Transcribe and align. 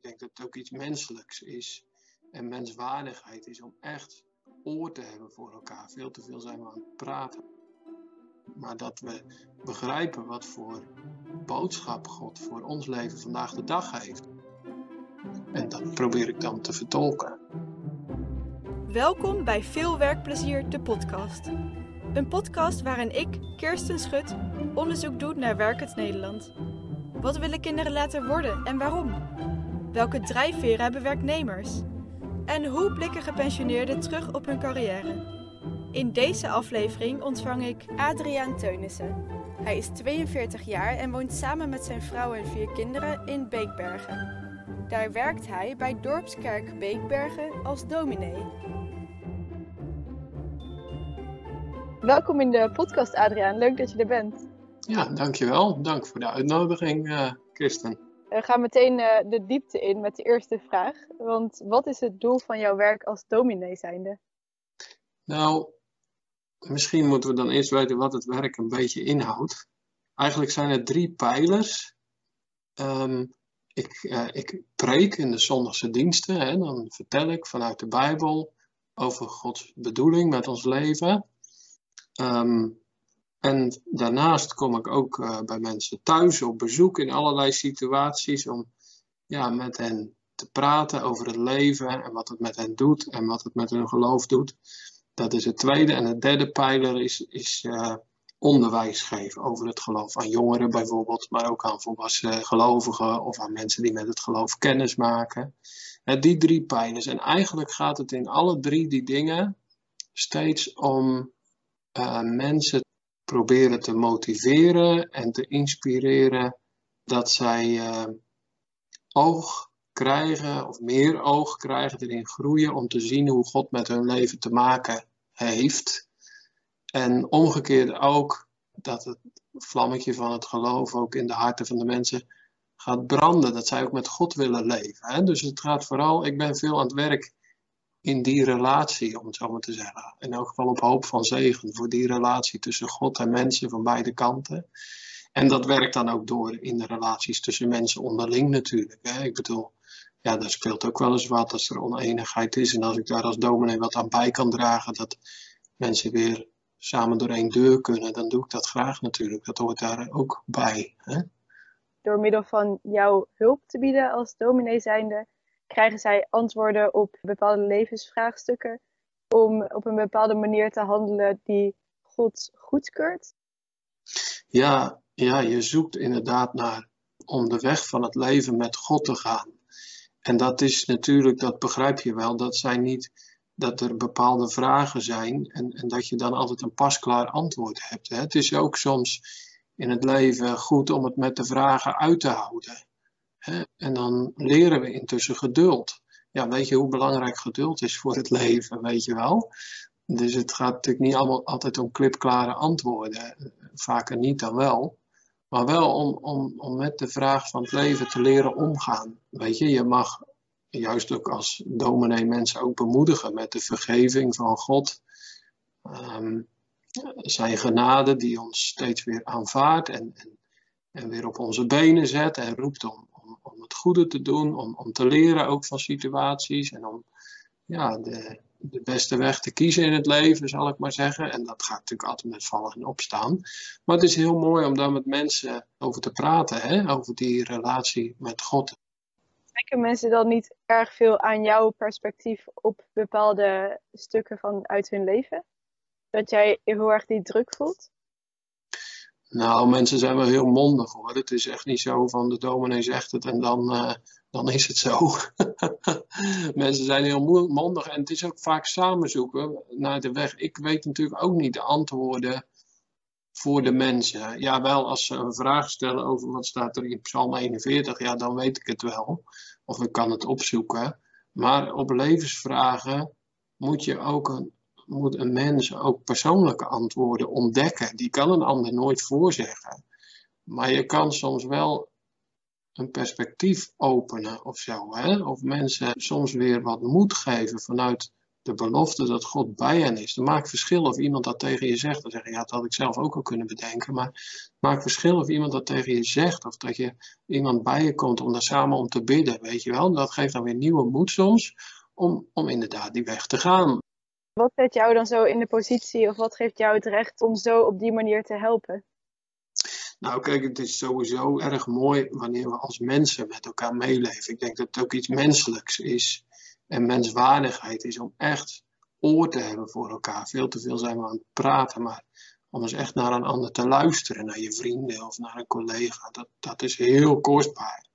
ik 0.00 0.08
denk 0.08 0.20
dat 0.20 0.30
het 0.34 0.46
ook 0.46 0.56
iets 0.56 0.70
menselijks 0.70 1.40
is 1.40 1.84
en 2.32 2.48
menswaardigheid 2.48 3.46
is 3.46 3.62
om 3.62 3.74
echt 3.80 4.22
oor 4.64 4.92
te 4.92 5.00
hebben 5.00 5.30
voor 5.30 5.52
elkaar. 5.52 5.90
Veel 5.90 6.10
te 6.10 6.22
veel 6.22 6.40
zijn 6.40 6.60
we 6.60 6.66
aan 6.66 6.74
het 6.74 6.96
praten. 6.96 7.44
Maar 8.54 8.76
dat 8.76 9.00
we 9.00 9.22
begrijpen 9.64 10.26
wat 10.26 10.44
voor 10.46 10.84
boodschap 11.46 12.08
God 12.08 12.38
voor 12.38 12.62
ons 12.62 12.86
leven 12.86 13.18
vandaag 13.18 13.52
de 13.52 13.64
dag 13.64 14.02
heeft. 14.02 14.28
En 15.52 15.68
dat 15.68 15.94
probeer 15.94 16.28
ik 16.28 16.40
dan 16.40 16.60
te 16.60 16.72
vertolken. 16.72 17.38
Welkom 18.88 19.44
bij 19.44 19.62
Veel 19.62 19.98
Werkplezier, 19.98 20.68
de 20.68 20.80
podcast. 20.80 21.46
Een 22.14 22.28
podcast 22.28 22.82
waarin 22.82 23.16
ik, 23.16 23.56
Kirsten 23.56 23.98
Schut, 23.98 24.36
onderzoek 24.74 25.20
doe 25.20 25.34
naar 25.34 25.56
werkend 25.56 25.96
Nederland. 25.96 26.52
Wat 27.12 27.38
willen 27.38 27.60
kinderen 27.60 27.92
laten 27.92 28.26
worden 28.26 28.64
en 28.64 28.78
waarom? 28.78 29.49
Welke 29.92 30.20
drijfveren 30.20 30.80
hebben 30.80 31.02
werknemers? 31.02 31.80
En 32.44 32.66
hoe 32.66 32.92
blikken 32.92 33.22
gepensioneerden 33.22 34.00
terug 34.00 34.32
op 34.32 34.46
hun 34.46 34.58
carrière? 34.58 35.38
In 35.92 36.12
deze 36.12 36.48
aflevering 36.48 37.22
ontvang 37.22 37.66
ik 37.66 37.84
Adriaan 37.96 38.56
Teunissen. 38.56 39.24
Hij 39.62 39.76
is 39.76 39.88
42 39.88 40.62
jaar 40.62 40.96
en 40.96 41.10
woont 41.10 41.32
samen 41.32 41.68
met 41.68 41.84
zijn 41.84 42.02
vrouw 42.02 42.32
en 42.32 42.46
vier 42.46 42.72
kinderen 42.72 43.26
in 43.26 43.48
Beekbergen. 43.48 44.38
Daar 44.88 45.12
werkt 45.12 45.46
hij 45.46 45.74
bij 45.76 46.00
Dorpskerk 46.00 46.78
Beekbergen 46.78 47.64
als 47.64 47.86
dominee. 47.86 48.44
Welkom 52.00 52.40
in 52.40 52.50
de 52.50 52.70
podcast, 52.72 53.14
Adriaan. 53.14 53.58
Leuk 53.58 53.76
dat 53.76 53.90
je 53.90 53.98
er 53.98 54.06
bent. 54.06 54.48
Ja, 54.80 55.04
dankjewel. 55.04 55.82
Dank 55.82 56.06
voor 56.06 56.20
de 56.20 56.30
uitnodiging, 56.30 57.08
uh, 57.08 57.32
Kirsten. 57.52 58.09
We 58.30 58.42
gaan 58.42 58.60
meteen 58.60 58.98
uh, 58.98 59.20
de 59.30 59.44
diepte 59.46 59.80
in 59.80 60.00
met 60.00 60.16
de 60.16 60.22
eerste 60.22 60.58
vraag. 60.58 60.96
Want 61.18 61.62
wat 61.64 61.86
is 61.86 62.00
het 62.00 62.20
doel 62.20 62.38
van 62.38 62.58
jouw 62.58 62.76
werk 62.76 63.02
als 63.02 63.24
dominee 63.28 63.76
zijnde? 63.76 64.18
Nou, 65.24 65.68
misschien 66.58 67.06
moeten 67.06 67.30
we 67.30 67.36
dan 67.36 67.50
eerst 67.50 67.70
weten 67.70 67.96
wat 67.96 68.12
het 68.12 68.24
werk 68.24 68.56
een 68.56 68.68
beetje 68.68 69.04
inhoudt. 69.04 69.68
Eigenlijk 70.14 70.50
zijn 70.50 70.70
er 70.70 70.84
drie 70.84 71.12
pijlers. 71.12 71.94
Um, 72.74 73.34
ik, 73.72 74.02
uh, 74.02 74.28
ik 74.32 74.62
preek 74.76 75.16
in 75.16 75.30
de 75.30 75.38
zondagse 75.38 75.90
diensten. 75.90 76.40
Hè, 76.40 76.56
dan 76.58 76.86
vertel 76.88 77.30
ik 77.30 77.46
vanuit 77.46 77.78
de 77.78 77.88
Bijbel 77.88 78.52
over 78.94 79.28
Gods 79.28 79.72
bedoeling 79.74 80.30
met 80.30 80.48
ons 80.48 80.64
leven. 80.64 81.26
Um, 82.20 82.79
en 83.40 83.80
daarnaast 83.84 84.54
kom 84.54 84.76
ik 84.76 84.86
ook 84.86 85.18
uh, 85.18 85.40
bij 85.40 85.58
mensen 85.58 86.00
thuis 86.02 86.42
op 86.42 86.58
bezoek 86.58 86.98
in 86.98 87.10
allerlei 87.10 87.52
situaties 87.52 88.46
om 88.46 88.66
ja, 89.26 89.48
met 89.48 89.76
hen 89.76 90.16
te 90.34 90.50
praten 90.50 91.02
over 91.02 91.26
het 91.26 91.36
leven 91.36 91.88
en 91.88 92.12
wat 92.12 92.28
het 92.28 92.38
met 92.38 92.56
hen 92.56 92.74
doet 92.74 93.10
en 93.10 93.26
wat 93.26 93.42
het 93.42 93.54
met 93.54 93.70
hun 93.70 93.88
geloof 93.88 94.26
doet. 94.26 94.54
Dat 95.14 95.32
is 95.32 95.44
het 95.44 95.56
tweede. 95.56 95.92
En 95.92 96.04
het 96.04 96.20
derde 96.20 96.50
pijler 96.50 97.00
is, 97.00 97.20
is 97.20 97.64
uh, 97.68 97.96
onderwijs 98.38 99.02
geven 99.02 99.42
over 99.42 99.66
het 99.66 99.80
geloof. 99.80 100.16
Aan 100.16 100.28
jongeren 100.28 100.70
bijvoorbeeld, 100.70 101.26
maar 101.30 101.50
ook 101.50 101.64
aan 101.64 101.80
volwassen 101.80 102.44
gelovigen 102.44 103.24
of 103.24 103.38
aan 103.38 103.52
mensen 103.52 103.82
die 103.82 103.92
met 103.92 104.08
het 104.08 104.20
geloof 104.20 104.58
kennis 104.58 104.96
maken. 104.96 105.54
Uh, 106.04 106.20
die 106.20 106.36
drie 106.36 106.62
pijlers. 106.62 107.06
En 107.06 107.18
eigenlijk 107.18 107.70
gaat 107.70 107.98
het 107.98 108.12
in 108.12 108.28
alle 108.28 108.60
drie 108.60 108.88
die 108.88 109.02
dingen 109.02 109.56
steeds 110.12 110.72
om 110.72 111.30
uh, 111.98 112.20
mensen 112.20 112.80
proberen 113.30 113.80
te 113.80 113.92
motiveren 113.92 115.10
en 115.10 115.32
te 115.32 115.46
inspireren 115.46 116.56
dat 117.04 117.30
zij 117.30 117.68
uh, 117.68 118.04
oog 119.12 119.70
krijgen 119.92 120.68
of 120.68 120.80
meer 120.80 121.22
oog 121.22 121.56
krijgen, 121.56 121.98
erin 121.98 122.26
groeien 122.26 122.74
om 122.74 122.88
te 122.88 123.00
zien 123.00 123.28
hoe 123.28 123.44
God 123.44 123.70
met 123.70 123.88
hun 123.88 124.04
leven 124.04 124.38
te 124.38 124.50
maken 124.50 125.04
heeft. 125.32 126.08
En 126.92 127.32
omgekeerd 127.32 127.98
ook 127.98 128.48
dat 128.72 129.04
het 129.04 129.18
vlammetje 129.52 130.14
van 130.14 130.32
het 130.32 130.46
geloof 130.46 130.94
ook 130.94 131.14
in 131.14 131.26
de 131.26 131.32
harten 131.32 131.66
van 131.66 131.78
de 131.78 131.84
mensen 131.84 132.26
gaat 132.76 133.06
branden. 133.06 133.52
Dat 133.52 133.66
zij 133.66 133.82
ook 133.82 133.92
met 133.92 134.08
God 134.08 134.34
willen 134.34 134.66
leven. 134.66 135.12
Hè? 135.12 135.22
Dus 135.22 135.40
het 135.40 135.60
gaat 135.60 135.84
vooral, 135.84 136.26
ik 136.26 136.38
ben 136.38 136.56
veel 136.56 136.78
aan 136.78 136.84
het 136.84 136.92
werk 136.92 137.32
in 138.00 138.22
die 138.22 138.44
relatie, 138.44 139.20
om 139.20 139.26
het 139.26 139.36
zo 139.36 139.48
maar 139.48 139.60
te 139.60 139.72
zeggen. 139.72 140.14
In 140.18 140.32
elk 140.32 140.48
geval 140.48 140.66
op 140.66 140.80
hoop 140.80 141.04
van 141.04 141.24
zegen 141.24 141.74
voor 141.74 141.88
die 141.88 142.06
relatie 142.06 142.58
tussen 142.58 142.88
God 142.88 143.18
en 143.18 143.30
mensen 143.30 143.70
van 143.70 143.82
beide 143.82 144.12
kanten. 144.12 144.66
En 145.32 145.48
dat 145.48 145.66
werkt 145.66 145.94
dan 145.94 146.08
ook 146.08 146.26
door 146.26 146.56
in 146.60 146.78
de 146.78 146.86
relaties 146.86 147.40
tussen 147.40 147.68
mensen 147.68 148.02
onderling 148.02 148.48
natuurlijk. 148.48 148.98
Hè. 149.02 149.24
Ik 149.24 149.34
bedoel, 149.34 149.72
ja, 150.20 150.36
daar 150.36 150.50
speelt 150.50 150.84
ook 150.84 150.98
wel 150.98 151.12
eens 151.12 151.26
wat 151.26 151.52
als 151.52 151.70
er 151.70 151.80
oneenigheid 151.80 152.56
is. 152.56 152.74
En 152.74 152.82
als 152.82 152.96
ik 152.96 153.06
daar 153.06 153.22
als 153.22 153.36
dominee 153.36 153.78
wat 153.78 153.94
aan 153.94 154.08
bij 154.08 154.30
kan 154.30 154.50
dragen, 154.50 154.94
dat 154.94 155.18
mensen 155.76 156.12
weer 156.12 156.48
samen 156.78 157.18
door 157.18 157.28
één 157.28 157.48
deur 157.48 157.80
kunnen, 157.80 158.12
dan 158.12 158.28
doe 158.28 158.44
ik 158.44 158.50
dat 158.50 158.66
graag 158.66 159.00
natuurlijk. 159.00 159.44
Dat 159.44 159.58
hoort 159.58 159.78
daar 159.78 160.08
ook 160.10 160.42
bij. 160.46 160.94
Hè. 160.96 161.20
Door 162.02 162.18
middel 162.18 162.42
van 162.42 162.78
jouw 162.82 163.26
hulp 163.34 163.60
te 163.66 163.78
bieden 163.78 164.12
als 164.12 164.34
dominee 164.36 164.80
zijnde, 164.80 165.26
krijgen 165.70 165.98
zij 165.98 166.26
antwoorden 166.30 166.94
op 166.94 167.18
bepaalde 167.20 167.62
levensvraagstukken 167.62 168.80
om 169.28 169.62
op 169.62 169.86
een 169.86 169.94
bepaalde 169.94 170.34
manier 170.34 170.70
te 170.70 170.80
handelen 170.80 171.40
die 171.44 171.74
God 172.02 172.50
goedkeurt? 172.54 173.32
Ja, 174.46 175.00
ja, 175.14 175.38
je 175.38 175.62
zoekt 175.62 175.96
inderdaad 175.96 176.54
naar 176.54 176.88
om 177.24 177.48
de 177.48 177.58
weg 177.58 177.88
van 177.88 178.02
het 178.02 178.14
leven 178.14 178.56
met 178.56 178.76
God 178.76 179.04
te 179.04 179.14
gaan. 179.14 179.50
En 180.20 180.36
dat 180.36 180.60
is 180.60 180.84
natuurlijk, 180.84 181.38
dat 181.38 181.58
begrijp 181.58 182.00
je 182.00 182.14
wel, 182.14 182.36
dat 182.36 182.56
zijn 182.56 182.82
niet 182.82 183.10
dat 183.54 183.80
er 183.80 183.96
bepaalde 183.96 184.50
vragen 184.50 185.02
zijn 185.02 185.46
en, 185.46 185.70
en 185.70 185.88
dat 185.88 186.08
je 186.08 186.16
dan 186.16 186.32
altijd 186.32 186.62
een 186.62 186.74
pasklaar 186.74 187.26
antwoord 187.26 187.88
hebt. 187.88 188.08
Het 188.08 188.34
is 188.34 188.54
ook 188.54 188.76
soms 188.76 189.22
in 189.74 189.90
het 189.90 190.04
leven 190.04 190.58
goed 190.58 190.90
om 190.90 191.04
het 191.04 191.16
met 191.16 191.36
de 191.36 191.44
vragen 191.44 191.96
uit 191.96 192.20
te 192.20 192.28
houden. 192.28 192.84
En 193.76 193.92
dan 193.92 194.32
leren 194.36 194.80
we 194.80 194.92
intussen 194.92 195.36
geduld. 195.36 196.00
Ja, 196.30 196.48
weet 196.48 196.68
je 196.68 196.74
hoe 196.74 196.88
belangrijk 196.88 197.38
geduld 197.38 197.82
is 197.82 197.98
voor 197.98 198.16
het 198.16 198.30
leven, 198.30 198.82
weet 198.82 199.04
je 199.04 199.14
wel? 199.14 199.52
Dus 200.06 200.34
het 200.34 200.52
gaat 200.52 200.72
natuurlijk 200.72 201.04
niet 201.04 201.14
allemaal 201.14 201.46
altijd 201.46 201.78
om 201.78 201.90
klipklare 201.90 202.54
antwoorden. 202.54 203.52
Vaker 203.74 204.16
niet 204.16 204.38
dan 204.38 204.54
wel. 204.54 204.98
Maar 205.48 205.66
wel 205.66 205.94
om, 205.94 206.18
om, 206.20 206.54
om 206.56 206.76
met 206.76 206.98
de 206.98 207.08
vraag 207.08 207.48
van 207.48 207.62
het 207.62 207.72
leven 207.72 208.08
te 208.08 208.20
leren 208.20 208.56
omgaan. 208.56 209.18
Weet 209.28 209.58
je, 209.58 209.68
je 209.68 209.84
mag 209.84 210.20
juist 210.68 211.12
ook 211.12 211.28
als 211.28 211.62
dominee 211.66 212.24
mensen 212.24 212.60
ook 212.60 212.76
bemoedigen 212.76 213.34
met 213.34 213.52
de 213.52 213.60
vergeving 213.60 214.34
van 214.34 214.56
God. 214.56 215.02
Um, 215.82 216.48
zijn 217.16 217.58
genade 217.58 218.16
die 218.16 218.40
ons 218.40 218.66
steeds 218.66 219.04
weer 219.04 219.24
aanvaardt 219.24 219.88
en, 219.88 220.12
en, 220.14 220.38
en 220.90 221.08
weer 221.08 221.26
op 221.26 221.38
onze 221.38 221.66
benen 221.66 222.06
zet 222.06 222.36
en 222.36 222.56
roept 222.56 222.84
om 222.84 223.08
het 223.70 223.78
goede 223.78 224.06
te 224.06 224.22
doen, 224.22 224.56
om, 224.56 224.74
om 224.74 224.92
te 224.92 225.06
leren 225.06 225.46
ook 225.46 225.64
van 225.64 225.78
situaties 225.78 226.70
en 226.70 226.86
om 226.86 227.04
ja, 227.64 227.98
de, 227.98 228.40
de 228.56 228.80
beste 228.82 229.16
weg 229.16 229.40
te 229.40 229.52
kiezen 229.52 229.84
in 229.84 229.92
het 229.92 230.06
leven, 230.06 230.48
zal 230.48 230.68
ik 230.68 230.78
maar 230.78 230.92
zeggen. 230.92 231.32
En 231.32 231.44
dat 231.44 231.62
gaat 231.62 231.78
natuurlijk 231.78 232.08
altijd 232.08 232.32
met 232.32 232.44
vallen 232.44 232.72
en 232.72 232.86
opstaan. 232.86 233.40
Maar 233.84 233.96
het 233.96 234.04
is 234.04 234.16
heel 234.16 234.38
mooi 234.38 234.66
om 234.66 234.76
daar 234.76 234.92
met 234.92 235.06
mensen 235.06 235.66
over 235.78 236.00
te 236.00 236.12
praten, 236.12 236.60
hè? 236.60 236.90
over 236.90 237.14
die 237.14 237.44
relatie 237.44 238.14
met 238.18 238.42
God. 238.42 238.78
Trekken 239.52 239.80
mensen 239.80 240.10
dan 240.10 240.28
niet 240.28 240.54
erg 240.66 240.94
veel 240.94 241.20
aan 241.20 241.42
jouw 241.42 241.70
perspectief 241.70 242.46
op 242.54 242.84
bepaalde 242.92 243.80
stukken 243.92 244.38
van 244.38 244.68
uit 244.68 244.90
hun 244.90 245.04
leven? 245.04 245.44
Dat 246.10 246.30
jij 246.30 246.58
heel 246.64 246.92
erg 246.92 247.06
die 247.06 247.22
druk 247.22 247.54
voelt? 247.56 247.90
Nou, 249.30 249.68
mensen 249.68 249.98
zijn 249.98 250.16
wel 250.16 250.26
heel 250.26 250.46
mondig 250.46 250.92
hoor. 250.92 251.14
Het 251.14 251.30
is 251.30 251.46
echt 251.46 251.64
niet 251.64 251.80
zo 251.80 252.08
van 252.08 252.28
de 252.28 252.38
dominee 252.38 252.82
zegt 252.82 253.10
het 253.10 253.24
en 253.24 253.40
dan, 253.40 253.74
uh, 253.74 253.94
dan 254.30 254.50
is 254.50 254.66
het 254.66 254.76
zo. 254.76 254.98
mensen 256.54 256.84
zijn 256.84 257.04
heel 257.04 257.48
mondig 257.48 257.86
en 257.86 258.00
het 258.00 258.10
is 258.10 258.24
ook 258.24 258.38
vaak 258.38 258.66
samenzoeken 258.66 259.62
naar 259.68 260.00
de 260.00 260.12
weg. 260.12 260.36
Ik 260.36 260.56
weet 260.56 260.84
natuurlijk 260.84 261.22
ook 261.22 261.34
niet 261.34 261.52
de 261.52 261.60
antwoorden 261.60 262.46
voor 263.32 263.62
de 263.62 263.72
mensen. 263.72 264.40
Ja, 264.40 264.62
wel 264.62 264.88
als 264.88 265.06
ze 265.06 265.14
een 265.14 265.34
vraag 265.34 265.70
stellen 265.70 266.04
over 266.04 266.30
wat 266.30 266.46
staat 266.46 266.76
er 266.76 266.84
in 266.84 267.00
Psalm 267.00 267.34
41, 267.34 267.98
ja, 267.98 268.16
dan 268.16 268.34
weet 268.34 268.56
ik 268.56 268.66
het 268.66 268.82
wel. 268.82 269.22
Of 269.64 269.82
ik 269.82 269.92
kan 269.92 270.10
het 270.10 270.24
opzoeken. 270.24 271.00
Maar 271.32 271.72
op 271.72 271.90
levensvragen 271.90 273.12
moet 273.56 273.84
je 273.84 273.98
ook 273.98 274.28
een 274.28 274.52
moet 274.90 275.18
een 275.18 275.32
mens 275.32 275.74
ook 275.74 276.04
persoonlijke 276.04 276.66
antwoorden 276.66 277.28
ontdekken. 277.28 277.96
Die 277.96 278.10
kan 278.10 278.30
een 278.30 278.42
ander 278.42 278.72
nooit 278.72 279.02
voorzeggen. 279.02 279.84
Maar 280.42 280.72
je 280.72 280.86
kan 280.86 281.12
soms 281.12 281.44
wel 281.44 281.88
een 282.72 282.90
perspectief 282.90 283.72
openen 283.76 284.44
of 284.44 284.58
zo. 284.58 284.96
Hè? 284.96 285.22
Of 285.22 285.42
mensen 285.42 285.92
soms 285.96 286.32
weer 286.32 286.62
wat 286.62 286.82
moed 286.82 287.14
geven 287.14 287.60
vanuit 287.60 288.12
de 288.42 288.54
belofte 288.54 289.06
dat 289.06 289.24
God 289.24 289.56
bij 289.56 289.80
hen 289.80 289.96
is. 289.96 290.14
Het 290.14 290.24
maakt 290.24 290.48
verschil 290.48 290.82
of 290.82 290.98
iemand 290.98 291.24
dat 291.24 291.38
tegen 291.38 291.66
je 291.66 291.76
zegt. 291.76 292.02
Dan 292.02 292.10
zeg 292.10 292.24
je, 292.24 292.30
ja, 292.30 292.38
dat 292.38 292.50
had 292.50 292.64
ik 292.64 292.74
zelf 292.74 292.96
ook 292.96 293.16
al 293.16 293.22
kunnen 293.22 293.46
bedenken. 293.46 293.94
Maar 293.94 294.06
het 294.06 294.52
maakt 294.58 294.82
verschil 294.82 295.16
of 295.16 295.28
iemand 295.28 295.52
dat 295.52 295.66
tegen 295.66 295.94
je 295.94 296.04
zegt. 296.04 296.44
Of 296.44 296.56
dat 296.56 296.76
je 296.76 296.94
iemand 297.26 297.62
bij 297.62 297.84
je 297.84 297.94
komt 297.94 298.20
om 298.20 298.32
daar 298.32 298.42
samen 298.42 298.78
om 298.78 298.88
te 298.88 299.04
bidden, 299.04 299.40
weet 299.40 299.62
je 299.62 299.70
wel. 299.70 299.92
Dat 299.92 300.12
geeft 300.12 300.32
dan 300.32 300.42
weer 300.42 300.54
nieuwe 300.54 300.90
moed 300.90 301.10
soms 301.10 301.54
om, 301.94 302.26
om 302.32 302.48
inderdaad 302.48 302.92
die 302.92 303.04
weg 303.04 303.26
te 303.26 303.38
gaan. 303.38 303.78
Wat 304.32 304.52
zet 304.54 304.74
jou 304.74 304.94
dan 304.94 305.06
zo 305.06 305.24
in 305.24 305.38
de 305.38 305.46
positie 305.46 306.08
of 306.08 306.16
wat 306.16 306.36
geeft 306.36 306.58
jou 306.58 306.74
het 306.74 306.84
recht 306.84 307.20
om 307.20 307.36
zo 307.36 307.60
op 307.60 307.78
die 307.78 307.92
manier 307.92 308.22
te 308.22 308.38
helpen? 308.38 308.84
Nou, 309.98 310.20
kijk, 310.20 310.42
het 310.42 310.58
is 310.58 310.78
sowieso 310.78 311.38
erg 311.38 311.66
mooi 311.66 312.06
wanneer 312.10 312.48
we 312.48 312.56
als 312.56 312.78
mensen 312.78 313.28
met 313.28 313.46
elkaar 313.46 313.74
meeleven. 313.74 314.32
Ik 314.32 314.40
denk 314.40 314.56
dat 314.56 314.66
het 314.66 314.84
ook 314.84 314.92
iets 314.92 315.08
menselijks 315.08 315.78
is 315.78 316.24
en 316.66 316.86
menswaardigheid 316.86 317.84
is 317.84 317.98
om 317.98 318.14
echt 318.16 318.62
oor 319.00 319.28
te 319.28 319.38
hebben 319.38 319.70
voor 319.70 319.90
elkaar. 319.90 320.28
Veel 320.28 320.48
te 320.48 320.60
veel 320.60 320.78
zijn 320.78 320.98
we 320.98 321.04
aan 321.04 321.12
het 321.12 321.24
praten, 321.32 321.82
maar 321.82 322.04
om 322.50 322.62
eens 322.62 322.72
echt 322.72 322.94
naar 322.94 323.12
een 323.12 323.24
ander 323.24 323.50
te 323.50 323.68
luisteren, 323.68 324.24
naar 324.24 324.40
je 324.40 324.52
vrienden 324.52 325.06
of 325.06 325.18
naar 325.18 325.36
een 325.36 325.46
collega, 325.46 326.10
dat, 326.10 326.28
dat 326.38 326.62
is 326.62 326.76
heel 326.76 327.20
kostbaar. 327.20 327.86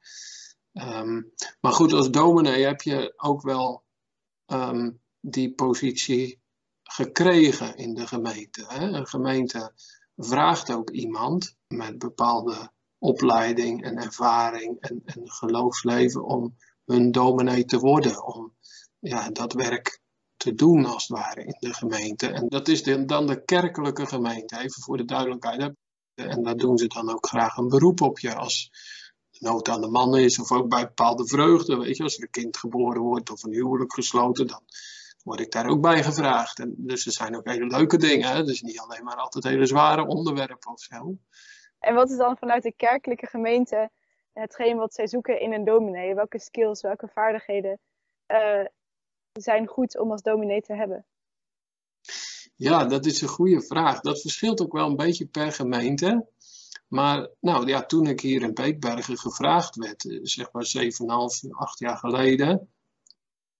Ehm, 0.74 1.22
maar 1.62 1.72
goed, 1.72 1.94
als 1.94 2.10
dominee 2.10 2.66
heb 2.66 2.82
je 2.82 3.14
ook 3.16 3.42
wel 3.42 3.84
ehm, 4.46 4.92
die 5.30 5.54
positie 5.54 6.40
gekregen 6.84 7.78
in 7.78 7.94
de 7.94 8.08
gemeente. 8.08 8.66
Hè? 8.68 8.88
Een 8.88 9.08
gemeente 9.08 9.74
vraagt 10.16 10.72
ook 10.72 10.90
iemand 10.90 11.56
met 11.68 11.98
bepaalde 11.98 12.72
opleiding 12.98 13.84
en 13.84 13.98
ervaring 13.98 14.80
en, 14.80 15.02
en 15.06 15.32
geloofsleven 15.32 16.24
om 16.24 16.56
hun 16.86 17.12
dominee 17.12 17.66
te 17.66 17.80
worden. 17.80 18.26
Om 18.26 18.56
ja, 19.00 19.30
dat 19.30 19.54
werk 19.54 20.00
te 20.38 20.54
doen 20.54 20.86
als 20.86 21.08
het 21.08 21.18
ware 21.18 21.44
in 21.44 21.56
de 21.60 21.74
gemeente. 21.74 22.28
En 22.28 22.48
dat 22.48 22.68
is 22.68 22.84
dan 22.84 23.28
de 23.28 23.44
kerkelijke 23.46 24.06
gemeente, 24.06 24.58
even 24.58 24.82
voor 24.82 24.98
de 24.98 25.06
duidelijkheid. 25.06 25.74
En 26.14 26.44
daar 26.44 26.58
doen 26.58 26.78
ze 26.78 26.88
dan 26.88 27.10
ook 27.10 27.28
graag 27.28 27.58
een 27.58 27.68
beroep 27.68 28.02
op 28.02 28.20
je 28.20 28.36
als 28.36 28.70
nood 29.40 29.70
aan 29.70 29.82
de 29.82 29.88
man 29.88 30.18
is, 30.18 30.40
of 30.40 30.52
ook 30.52 30.70
bij 30.70 30.84
bepaalde 30.84 31.28
vreugde. 31.28 31.78
Weet 31.78 31.98
je, 31.98 32.04
als 32.04 32.18
er 32.18 32.24
een 32.24 32.30
kind 32.30 32.58
geboren 32.58 33.02
wordt 33.02 33.30
of 33.30 33.44
een 33.44 33.54
huwelijk 33.54 33.94
gesloten, 33.94 34.48
dan 34.48 34.62
word 35.26 35.40
ik 35.40 35.52
daar 35.52 35.68
ook 35.68 35.82
bij 35.82 36.04
gevraagd. 36.04 36.60
En 36.60 36.74
dus 36.78 37.06
er 37.06 37.12
zijn 37.12 37.36
ook 37.36 37.48
hele 37.48 37.66
leuke 37.66 37.98
dingen. 37.98 38.30
Hè? 38.30 38.44
Dus 38.44 38.62
niet 38.62 38.80
alleen 38.80 39.04
maar 39.04 39.16
altijd 39.16 39.44
hele 39.44 39.66
zware 39.66 40.06
onderwerpen 40.06 40.72
of 40.72 40.80
zo. 40.80 41.18
En 41.80 41.96
wat 41.96 42.10
is 42.10 42.18
dan 42.18 42.38
vanuit 42.38 42.64
de 42.64 42.74
kerkelijke 42.76 43.28
gemeente 43.28 43.90
hetgeen 44.34 44.78
wat 44.78 44.94
zij 44.94 45.08
zoeken 45.08 45.40
in 45.40 45.54
een 45.54 45.64
dominee? 45.64 46.16
Welke 46.16 46.40
skills, 46.40 46.82
welke 46.82 47.08
vaardigheden 47.08 47.80
uh, 48.28 48.66
zijn 49.32 49.68
goed 49.68 50.00
om 50.00 50.12
als 50.12 50.22
dominee 50.22 50.62
te 50.62 50.74
hebben? 50.74 51.06
Ja, 52.56 52.86
dat 52.86 53.06
is 53.06 53.22
een 53.22 53.28
goede 53.28 53.62
vraag. 53.62 54.00
Dat 54.00 54.22
verschilt 54.22 54.62
ook 54.62 54.74
wel 54.74 54.90
een 54.90 54.96
beetje 54.96 55.26
per 55.26 55.52
gemeente. 55.52 56.28
Maar 56.88 57.30
nou 57.40 57.68
ja, 57.68 57.86
toen 57.86 58.08
ik 58.08 58.22
hier 58.22 58.42
in 58.42 58.54
Beekbergen 58.54 59.18
gevraagd 59.18 59.76
werd, 59.76 60.10
eh, 60.10 60.20
zeg 60.22 60.52
maar 60.52 60.66
7,5, 60.66 61.52
8 61.52 61.80
jaar 61.80 61.98
geleden, 61.98 62.75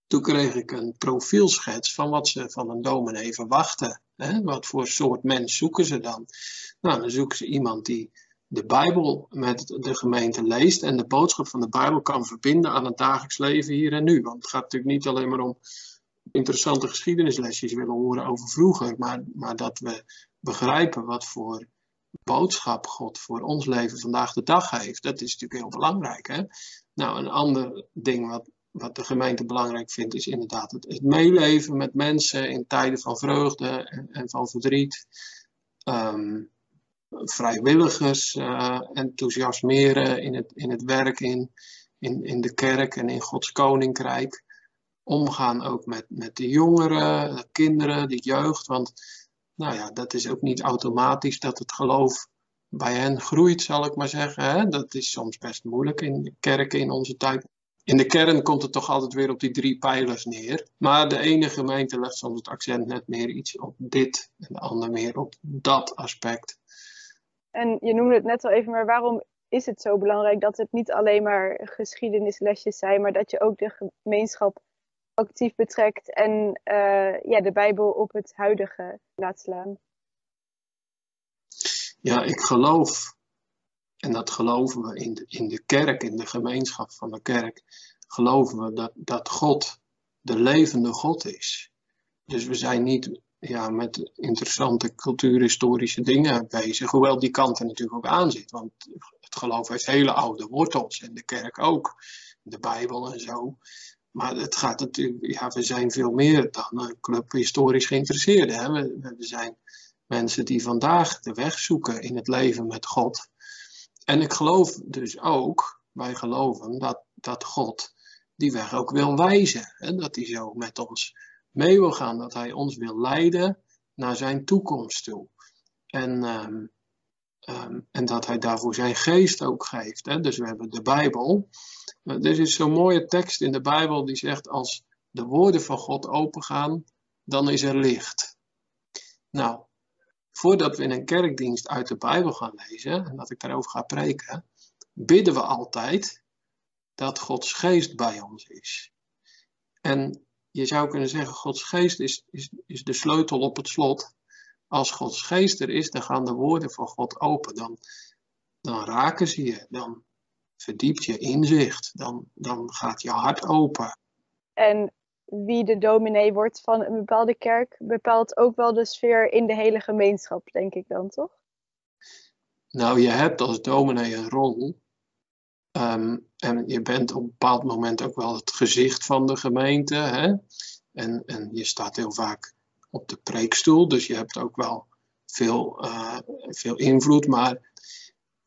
toen 0.06 0.22
kreeg 0.22 0.54
ik 0.54 0.72
een 0.72 0.94
profielschets 0.98 1.94
van 1.94 2.10
wat 2.10 2.28
ze 2.28 2.50
van 2.50 2.70
een 2.70 2.82
dominee 2.82 3.32
verwachten. 3.32 4.02
Hè? 4.16 4.42
Wat 4.42 4.66
voor 4.66 4.86
soort 4.86 5.22
mens 5.22 5.56
zoeken 5.56 5.84
ze 5.84 6.00
dan? 6.00 6.26
Nou, 6.80 7.00
dan 7.00 7.10
zoeken 7.10 7.36
ze 7.36 7.46
iemand 7.46 7.84
die 7.84 8.10
de 8.46 8.66
Bijbel 8.66 9.26
met 9.30 9.66
de 9.66 9.94
gemeente 9.94 10.42
leest 10.42 10.82
en 10.82 10.96
de 10.96 11.06
boodschap 11.06 11.48
van 11.48 11.60
de 11.60 11.68
Bijbel 11.68 12.02
kan 12.02 12.26
verbinden 12.26 12.70
aan 12.70 12.84
het 12.84 12.96
dagelijks 12.96 13.38
leven 13.38 13.74
hier 13.74 13.92
en 13.92 14.04
nu. 14.04 14.20
Want 14.20 14.42
het 14.42 14.50
gaat 14.50 14.62
natuurlijk 14.62 14.92
niet 14.92 15.06
alleen 15.06 15.28
maar 15.28 15.40
om 15.40 15.58
interessante 16.32 16.88
geschiedenislesjes 16.88 17.72
willen 17.72 17.94
horen 17.94 18.26
over 18.26 18.48
vroeger, 18.48 18.94
maar, 18.98 19.22
maar 19.34 19.56
dat 19.56 19.78
we 19.78 20.04
begrijpen 20.40 21.04
wat 21.04 21.26
voor 21.26 21.66
boodschap 22.24 22.86
God 22.86 23.18
voor 23.18 23.40
ons 23.40 23.66
leven 23.66 23.98
vandaag 23.98 24.32
de 24.32 24.42
dag 24.42 24.70
heeft. 24.70 25.02
Dat 25.02 25.20
is 25.20 25.32
natuurlijk 25.32 25.60
heel 25.60 25.80
belangrijk. 25.80 26.26
Hè? 26.26 26.42
Nou, 26.94 27.18
een 27.18 27.28
ander 27.28 27.86
ding 27.92 28.28
wat, 28.28 28.50
wat 28.78 28.94
de 28.94 29.04
gemeente 29.04 29.44
belangrijk 29.44 29.90
vindt, 29.90 30.14
is 30.14 30.26
inderdaad 30.26 30.72
het, 30.72 31.02
meeleven 31.02 31.76
met 31.76 31.94
mensen 31.94 32.50
in 32.50 32.66
tijden 32.66 32.98
van 32.98 33.16
vreugde 33.16 33.68
en, 33.68 34.08
en 34.10 34.30
van 34.30 34.48
verdriet. 34.48 35.06
Um, 35.84 36.50
vrijwilligers 37.08 38.34
uh, 38.34 38.80
enthousiasmeren 38.92 40.22
in 40.22 40.34
het, 40.34 40.52
in 40.54 40.70
het 40.70 40.82
werk 40.82 41.20
in, 41.20 41.52
in, 41.98 42.24
in 42.24 42.40
de 42.40 42.54
kerk 42.54 42.96
en 42.96 43.08
in 43.08 43.20
Gods 43.20 43.52
koninkrijk. 43.52 44.44
Omgaan 45.02 45.62
ook 45.62 45.86
met, 45.86 46.06
met 46.08 46.36
de 46.36 46.48
jongeren, 46.48 47.36
de 47.36 47.48
kinderen, 47.52 48.08
de 48.08 48.18
jeugd. 48.18 48.66
Want 48.66 48.92
nou 49.54 49.74
ja, 49.74 49.90
dat 49.90 50.14
is 50.14 50.28
ook 50.28 50.42
niet 50.42 50.60
automatisch 50.60 51.38
dat 51.38 51.58
het 51.58 51.72
geloof 51.72 52.28
bij 52.68 52.94
hen 52.94 53.20
groeit, 53.20 53.62
zal 53.62 53.84
ik 53.84 53.96
maar 53.96 54.08
zeggen. 54.08 54.44
Hè? 54.44 54.68
Dat 54.68 54.94
is 54.94 55.10
soms 55.10 55.38
best 55.38 55.64
moeilijk 55.64 56.00
in 56.00 56.36
kerken 56.40 56.80
in 56.80 56.90
onze 56.90 57.16
tijd. 57.16 57.46
In 57.86 57.96
de 57.96 58.06
kern 58.06 58.42
komt 58.42 58.62
het 58.62 58.72
toch 58.72 58.90
altijd 58.90 59.12
weer 59.12 59.30
op 59.30 59.40
die 59.40 59.50
drie 59.50 59.78
pijlers 59.78 60.24
neer. 60.24 60.68
Maar 60.76 61.08
de 61.08 61.18
ene 61.18 61.48
gemeente 61.48 62.00
legt 62.00 62.14
soms 62.14 62.38
het 62.38 62.48
accent 62.48 62.86
net 62.86 63.08
meer 63.08 63.28
iets 63.28 63.58
op 63.58 63.74
dit 63.78 64.30
en 64.38 64.48
de 64.50 64.58
andere 64.58 64.92
meer 64.92 65.18
op 65.18 65.34
dat 65.40 65.96
aspect. 65.96 66.58
En 67.50 67.78
je 67.80 67.94
noemde 67.94 68.14
het 68.14 68.24
net 68.24 68.44
al 68.44 68.50
even, 68.50 68.72
maar 68.72 68.86
waarom 68.86 69.22
is 69.48 69.66
het 69.66 69.80
zo 69.80 69.98
belangrijk 69.98 70.40
dat 70.40 70.56
het 70.56 70.72
niet 70.72 70.92
alleen 70.92 71.22
maar 71.22 71.60
geschiedenislesjes 71.64 72.78
zijn, 72.78 73.00
maar 73.00 73.12
dat 73.12 73.30
je 73.30 73.40
ook 73.40 73.58
de 73.58 73.90
gemeenschap 74.02 74.58
actief 75.14 75.54
betrekt 75.54 76.14
en 76.14 76.60
uh, 76.64 77.20
ja, 77.22 77.40
de 77.40 77.52
Bijbel 77.52 77.90
op 77.90 78.12
het 78.12 78.32
huidige 78.34 78.98
laat 79.14 79.40
slaan? 79.40 79.78
Ja, 82.00 82.22
ik 82.22 82.40
geloof, 82.40 83.15
en 83.96 84.12
dat 84.12 84.30
geloven 84.30 84.82
we 84.82 84.98
in 84.98 85.14
de, 85.14 85.24
in 85.28 85.48
de 85.48 85.62
kerk, 85.66 86.02
in 86.02 86.16
de 86.16 86.26
gemeenschap 86.26 86.92
van 86.92 87.10
de 87.10 87.20
kerk, 87.20 87.62
geloven 88.06 88.58
we 88.58 88.72
dat, 88.72 88.92
dat 88.94 89.28
God 89.28 89.78
de 90.20 90.38
levende 90.38 90.92
God 90.92 91.26
is. 91.26 91.70
Dus 92.24 92.44
we 92.44 92.54
zijn 92.54 92.82
niet 92.82 93.20
ja, 93.38 93.70
met 93.70 94.10
interessante 94.14 94.94
cultuurhistorische 94.94 96.00
dingen 96.00 96.46
bezig. 96.48 96.90
Hoewel 96.90 97.18
die 97.18 97.30
kant 97.30 97.58
er 97.58 97.66
natuurlijk 97.66 97.96
ook 97.96 98.12
aan 98.12 98.30
zit. 98.30 98.50
Want 98.50 98.72
het 99.20 99.36
geloof 99.36 99.68
heeft 99.68 99.86
hele 99.86 100.12
oude 100.12 100.46
wortels. 100.46 101.00
En 101.02 101.14
de 101.14 101.22
kerk 101.22 101.58
ook. 101.58 101.94
De 102.42 102.58
Bijbel 102.58 103.12
en 103.12 103.20
zo. 103.20 103.58
Maar 104.10 104.36
het 104.36 104.56
gaat 104.56 104.80
natuurlijk, 104.80 105.26
ja, 105.26 105.48
we 105.48 105.62
zijn 105.62 105.90
veel 105.90 106.10
meer 106.10 106.50
dan 106.50 106.70
een 106.70 107.00
club 107.00 107.32
historisch 107.32 107.86
geïnteresseerden. 107.86 108.56
Hè? 108.56 108.72
We, 108.72 109.14
we 109.16 109.24
zijn 109.24 109.56
mensen 110.06 110.44
die 110.44 110.62
vandaag 110.62 111.20
de 111.20 111.32
weg 111.32 111.58
zoeken 111.58 112.00
in 112.00 112.16
het 112.16 112.28
leven 112.28 112.66
met 112.66 112.86
God. 112.86 113.28
En 114.06 114.20
ik 114.20 114.32
geloof 114.32 114.74
dus 114.84 115.20
ook, 115.20 115.82
wij 115.92 116.14
geloven, 116.14 116.78
dat, 116.78 117.02
dat 117.14 117.44
God 117.44 117.94
die 118.34 118.52
weg 118.52 118.74
ook 118.74 118.90
wil 118.90 119.16
wijzen. 119.16 119.72
Hè? 119.76 119.94
Dat 119.94 120.14
hij 120.16 120.26
zo 120.26 120.54
met 120.54 120.78
ons 120.78 121.14
mee 121.50 121.80
wil 121.80 121.92
gaan, 121.92 122.18
dat 122.18 122.34
hij 122.34 122.52
ons 122.52 122.76
wil 122.76 123.00
leiden 123.00 123.62
naar 123.94 124.16
zijn 124.16 124.44
toekomst 124.44 125.04
toe. 125.04 125.28
En, 125.86 126.24
um, 126.24 126.72
um, 127.48 127.88
en 127.90 128.04
dat 128.04 128.26
hij 128.26 128.38
daarvoor 128.38 128.74
zijn 128.74 128.94
geest 128.94 129.42
ook 129.42 129.66
geeft. 129.66 130.06
Hè? 130.06 130.20
Dus 130.20 130.38
we 130.38 130.46
hebben 130.46 130.70
de 130.70 130.82
Bijbel. 130.82 131.48
Uh, 132.02 132.14
er 132.14 132.40
is 132.40 132.54
zo'n 132.54 132.72
mooie 132.72 133.04
tekst 133.04 133.40
in 133.40 133.52
de 133.52 133.60
Bijbel 133.60 134.04
die 134.04 134.16
zegt: 134.16 134.48
Als 134.48 134.84
de 135.10 135.24
woorden 135.24 135.62
van 135.62 135.78
God 135.78 136.06
opengaan, 136.06 136.84
dan 137.24 137.50
is 137.50 137.62
er 137.62 137.76
licht. 137.76 138.36
Nou, 139.30 139.64
voordat 140.36 140.76
we 140.76 140.82
in 140.82 140.90
een 140.90 141.04
kerkdienst 141.04 141.68
uit 141.68 141.88
de 141.88 141.96
Bijbel 141.96 142.32
gaan 142.32 142.62
lezen, 142.68 143.06
en 143.06 143.16
dat 143.16 143.30
ik 143.30 143.40
daarover 143.40 143.70
ga 143.70 143.82
preken, 143.82 144.44
bidden 144.92 145.34
we 145.34 145.40
altijd 145.40 146.22
dat 146.94 147.18
Gods 147.18 147.52
geest 147.52 147.96
bij 147.96 148.20
ons 148.20 148.44
is. 148.44 148.92
En 149.80 150.26
je 150.50 150.66
zou 150.66 150.88
kunnen 150.88 151.08
zeggen, 151.08 151.34
Gods 151.34 151.62
geest 151.62 152.00
is, 152.00 152.24
is, 152.30 152.50
is 152.66 152.82
de 152.82 152.92
sleutel 152.92 153.40
op 153.40 153.56
het 153.56 153.68
slot. 153.68 154.14
Als 154.66 154.90
Gods 154.90 155.22
geest 155.22 155.60
er 155.60 155.70
is, 155.70 155.90
dan 155.90 156.02
gaan 156.02 156.24
de 156.24 156.32
woorden 156.32 156.70
van 156.70 156.86
God 156.86 157.20
open. 157.20 157.54
Dan, 157.54 157.78
dan 158.60 158.84
raken 158.84 159.28
ze 159.28 159.44
je, 159.44 159.66
dan 159.68 160.04
verdiept 160.56 161.04
je 161.04 161.18
inzicht, 161.18 161.90
dan, 161.98 162.24
dan 162.34 162.72
gaat 162.72 163.02
je 163.02 163.10
hart 163.10 163.46
open. 163.46 163.98
En 164.52 164.92
wie 165.26 165.64
de 165.64 165.78
dominee 165.78 166.32
wordt 166.32 166.60
van 166.60 166.84
een 166.84 166.94
bepaalde 166.94 167.34
kerk, 167.34 167.76
bepaalt 167.78 168.36
ook 168.36 168.56
wel 168.56 168.74
de 168.74 168.84
sfeer 168.84 169.32
in 169.32 169.46
de 169.46 169.54
hele 169.54 169.80
gemeenschap, 169.80 170.50
denk 170.52 170.74
ik 170.74 170.84
dan, 170.88 171.08
toch? 171.08 171.30
Nou, 172.70 173.00
je 173.00 173.08
hebt 173.08 173.40
als 173.40 173.62
dominee 173.62 174.14
een 174.14 174.30
rol 174.30 174.76
Ehm, 175.76 176.16
en 176.36 176.64
je 176.66 176.82
bent 176.82 177.12
op 177.12 177.22
een 177.22 177.26
bepaald 177.26 177.62
moment 177.62 178.02
ook 178.02 178.14
wel 178.14 178.34
het 178.34 178.50
gezicht 178.50 179.04
van 179.04 179.26
de 179.26 179.36
gemeente. 179.36 179.94
Hè? 179.94 180.34
En, 180.92 181.22
en 181.26 181.48
je 181.52 181.64
staat 181.64 181.96
heel 181.96 182.12
vaak 182.12 182.54
op 182.90 183.08
de 183.08 183.16
preekstoel, 183.16 183.88
dus 183.88 184.06
je 184.06 184.14
hebt 184.14 184.38
ook 184.38 184.56
wel 184.56 184.86
veel, 185.26 185.84
uh, 185.84 186.18
veel 186.48 186.76
invloed. 186.76 187.26
Maar 187.26 187.72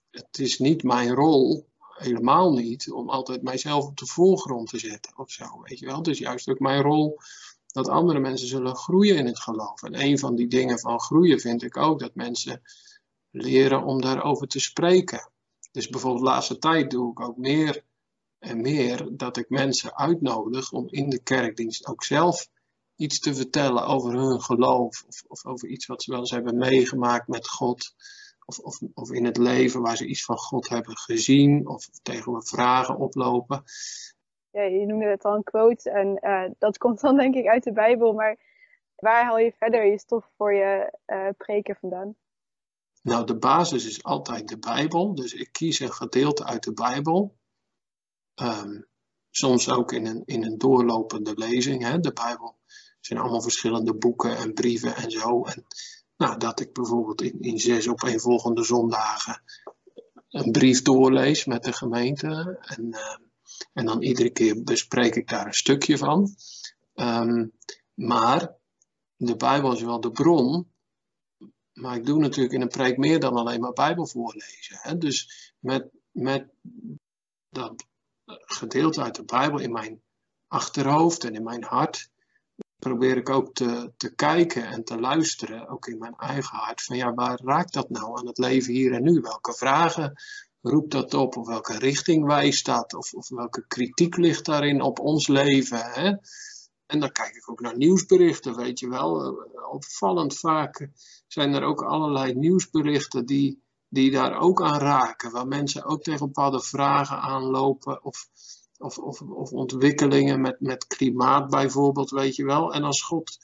het 0.09 0.39
is 0.39 0.59
niet 0.59 0.83
mijn 0.83 1.13
rol, 1.13 1.69
helemaal 1.99 2.53
niet, 2.53 2.91
om 2.91 3.09
altijd 3.09 3.43
mijzelf 3.43 3.85
op 3.85 3.97
de 3.97 4.05
voorgrond 4.05 4.69
te 4.69 4.79
zetten 4.79 5.17
of 5.17 5.31
zo. 5.31 5.61
Weet 5.63 5.79
je 5.79 5.85
wel? 5.85 6.01
Is 6.01 6.19
juist 6.19 6.49
ook 6.49 6.59
mijn 6.59 6.81
rol 6.81 7.19
dat 7.67 7.87
andere 7.87 8.19
mensen 8.19 8.47
zullen 8.47 8.75
groeien 8.75 9.17
in 9.17 9.25
het 9.25 9.39
geloof. 9.39 9.83
En 9.83 10.01
een 10.01 10.19
van 10.19 10.35
die 10.35 10.47
dingen 10.47 10.79
van 10.79 10.99
groeien 10.99 11.39
vind 11.39 11.63
ik 11.63 11.77
ook 11.77 11.99
dat 11.99 12.15
mensen 12.15 12.61
leren 13.29 13.83
om 13.83 14.01
daarover 14.01 14.47
te 14.47 14.59
spreken. 14.59 15.31
Dus 15.71 15.89
bijvoorbeeld 15.89 16.23
de 16.23 16.29
laatste 16.29 16.57
tijd 16.57 16.91
doe 16.91 17.11
ik 17.11 17.19
ook 17.19 17.37
meer 17.37 17.83
en 18.39 18.61
meer 18.61 19.07
dat 19.11 19.37
ik 19.37 19.49
mensen 19.49 19.95
uitnodig 19.95 20.71
om 20.71 20.87
in 20.89 21.09
de 21.09 21.23
kerkdienst 21.23 21.87
ook 21.87 22.03
zelf 22.03 22.49
iets 22.95 23.19
te 23.19 23.35
vertellen 23.35 23.85
over 23.85 24.13
hun 24.13 24.41
geloof 24.41 25.03
of, 25.07 25.23
of 25.27 25.45
over 25.45 25.69
iets 25.69 25.85
wat 25.85 26.03
ze 26.03 26.11
wel 26.11 26.19
eens 26.19 26.31
hebben 26.31 26.57
meegemaakt 26.57 27.27
met 27.27 27.47
God. 27.47 27.93
Of, 28.49 28.59
of, 28.59 28.79
of 28.93 29.11
in 29.11 29.25
het 29.25 29.37
leven 29.37 29.81
waar 29.81 29.97
ze 29.97 30.05
iets 30.05 30.25
van 30.25 30.37
God 30.37 30.69
hebben 30.69 30.97
gezien 30.97 31.67
of 31.67 31.89
tegen 32.01 32.43
vragen 32.43 32.97
oplopen. 32.97 33.63
Ja, 34.51 34.61
je 34.61 34.85
noemde 34.85 35.05
het 35.05 35.25
al 35.25 35.35
een 35.35 35.43
quote 35.43 35.89
en 35.89 36.17
uh, 36.21 36.51
dat 36.57 36.77
komt 36.77 37.01
dan 37.01 37.17
denk 37.17 37.35
ik 37.35 37.47
uit 37.47 37.63
de 37.63 37.71
Bijbel, 37.71 38.13
maar 38.13 38.37
waar 38.95 39.23
haal 39.23 39.37
je 39.37 39.53
verder 39.57 39.85
je 39.85 39.99
stof 39.99 40.31
voor 40.37 40.53
je 40.53 40.97
uh, 41.07 41.27
preken 41.37 41.75
vandaan? 41.75 42.15
Nou, 43.01 43.25
de 43.25 43.37
basis 43.37 43.85
is 43.85 44.03
altijd 44.03 44.47
de 44.47 44.59
Bijbel, 44.59 45.15
dus 45.15 45.33
ik 45.33 45.49
kies 45.51 45.79
een 45.79 45.93
gedeelte 45.93 46.45
uit 46.45 46.63
de 46.63 46.73
Bijbel. 46.73 47.37
Um, 48.41 48.87
soms 49.29 49.69
ook 49.69 49.91
in 49.91 50.05
een, 50.05 50.21
in 50.25 50.43
een 50.43 50.57
doorlopende 50.57 51.33
lezing. 51.35 51.83
Hè? 51.83 51.99
De 51.99 52.13
Bijbel 52.13 52.57
zijn 52.99 53.19
allemaal 53.19 53.41
verschillende 53.41 53.93
boeken 53.93 54.37
en 54.37 54.53
brieven 54.53 54.95
en 54.95 55.11
zo. 55.11 55.43
En 55.43 55.65
nou, 56.19 56.37
dat 56.37 56.59
ik 56.59 56.73
bijvoorbeeld 56.73 57.21
in, 57.21 57.41
in 57.41 57.59
zes 57.59 57.89
opeenvolgende 57.89 58.63
zondagen 58.63 59.41
een 60.29 60.51
brief 60.51 60.81
doorlees 60.81 61.45
met 61.45 61.63
de 61.63 61.73
gemeente. 61.73 62.57
En, 62.61 62.85
uh, 62.85 63.17
en 63.73 63.85
dan 63.85 64.01
iedere 64.01 64.29
keer 64.29 64.63
bespreek 64.63 65.15
ik 65.15 65.29
daar 65.29 65.45
een 65.45 65.53
stukje 65.53 65.97
van. 65.97 66.35
Um, 66.95 67.51
maar 67.93 68.55
de 69.15 69.35
Bijbel 69.35 69.73
is 69.73 69.81
wel 69.81 69.99
de 69.99 70.11
bron. 70.11 70.71
Maar 71.73 71.95
ik 71.95 72.05
doe 72.05 72.19
natuurlijk 72.19 72.53
in 72.53 72.61
een 72.61 72.67
preek 72.67 72.97
meer 72.97 73.19
dan 73.19 73.35
alleen 73.35 73.61
maar 73.61 73.73
Bijbel 73.73 74.07
voorlezen. 74.07 74.77
Hè? 74.79 74.97
Dus 74.97 75.53
met, 75.59 75.89
met 76.11 76.49
dat 77.49 77.85
gedeelte 78.25 79.01
uit 79.01 79.15
de 79.15 79.23
Bijbel 79.23 79.59
in 79.59 79.71
mijn 79.71 80.01
achterhoofd 80.47 81.23
en 81.23 81.35
in 81.35 81.43
mijn 81.43 81.63
hart 81.63 82.09
probeer 82.79 83.17
ik 83.17 83.29
ook 83.29 83.53
te, 83.53 83.91
te 83.97 84.15
kijken 84.15 84.65
en 84.65 84.83
te 84.83 84.99
luisteren, 84.99 85.67
ook 85.67 85.87
in 85.87 85.97
mijn 85.97 86.15
eigen 86.15 86.57
hart, 86.57 86.81
van 86.81 86.97
ja, 86.97 87.13
waar 87.13 87.39
raakt 87.43 87.73
dat 87.73 87.89
nou 87.89 88.17
aan 88.17 88.27
het 88.27 88.37
leven 88.37 88.73
hier 88.73 88.93
en 88.93 89.03
nu? 89.03 89.19
Welke 89.21 89.53
vragen 89.53 90.13
roept 90.61 90.91
dat 90.91 91.13
op? 91.13 91.37
Of 91.37 91.47
welke 91.47 91.77
richting 91.77 92.25
wijst 92.25 92.65
dat? 92.65 92.93
Of, 92.93 93.13
of 93.13 93.29
welke 93.29 93.67
kritiek 93.67 94.17
ligt 94.17 94.45
daarin 94.45 94.81
op 94.81 94.99
ons 94.99 95.27
leven? 95.27 95.81
Hè? 95.85 96.15
En 96.85 96.99
dan 96.99 97.11
kijk 97.11 97.35
ik 97.35 97.49
ook 97.49 97.61
naar 97.61 97.77
nieuwsberichten, 97.77 98.55
weet 98.55 98.79
je 98.79 98.89
wel. 98.89 99.37
Opvallend 99.71 100.37
vaak 100.37 100.89
zijn 101.27 101.53
er 101.53 101.63
ook 101.63 101.83
allerlei 101.83 102.33
nieuwsberichten 102.33 103.25
die, 103.25 103.63
die 103.87 104.11
daar 104.11 104.39
ook 104.39 104.61
aan 104.61 104.79
raken, 104.79 105.31
waar 105.31 105.47
mensen 105.47 105.83
ook 105.83 106.03
tegen 106.03 106.25
bepaalde 106.25 106.61
vragen 106.61 107.21
aanlopen. 107.21 108.03
Of, 108.03 108.27
of, 108.79 108.97
of, 108.97 109.21
of 109.21 109.51
ontwikkelingen 109.51 110.41
met, 110.41 110.59
met 110.59 110.87
klimaat 110.87 111.49
bijvoorbeeld, 111.49 112.09
weet 112.09 112.35
je 112.35 112.45
wel. 112.45 112.73
En 112.73 112.83
als 112.83 113.01
God 113.01 113.37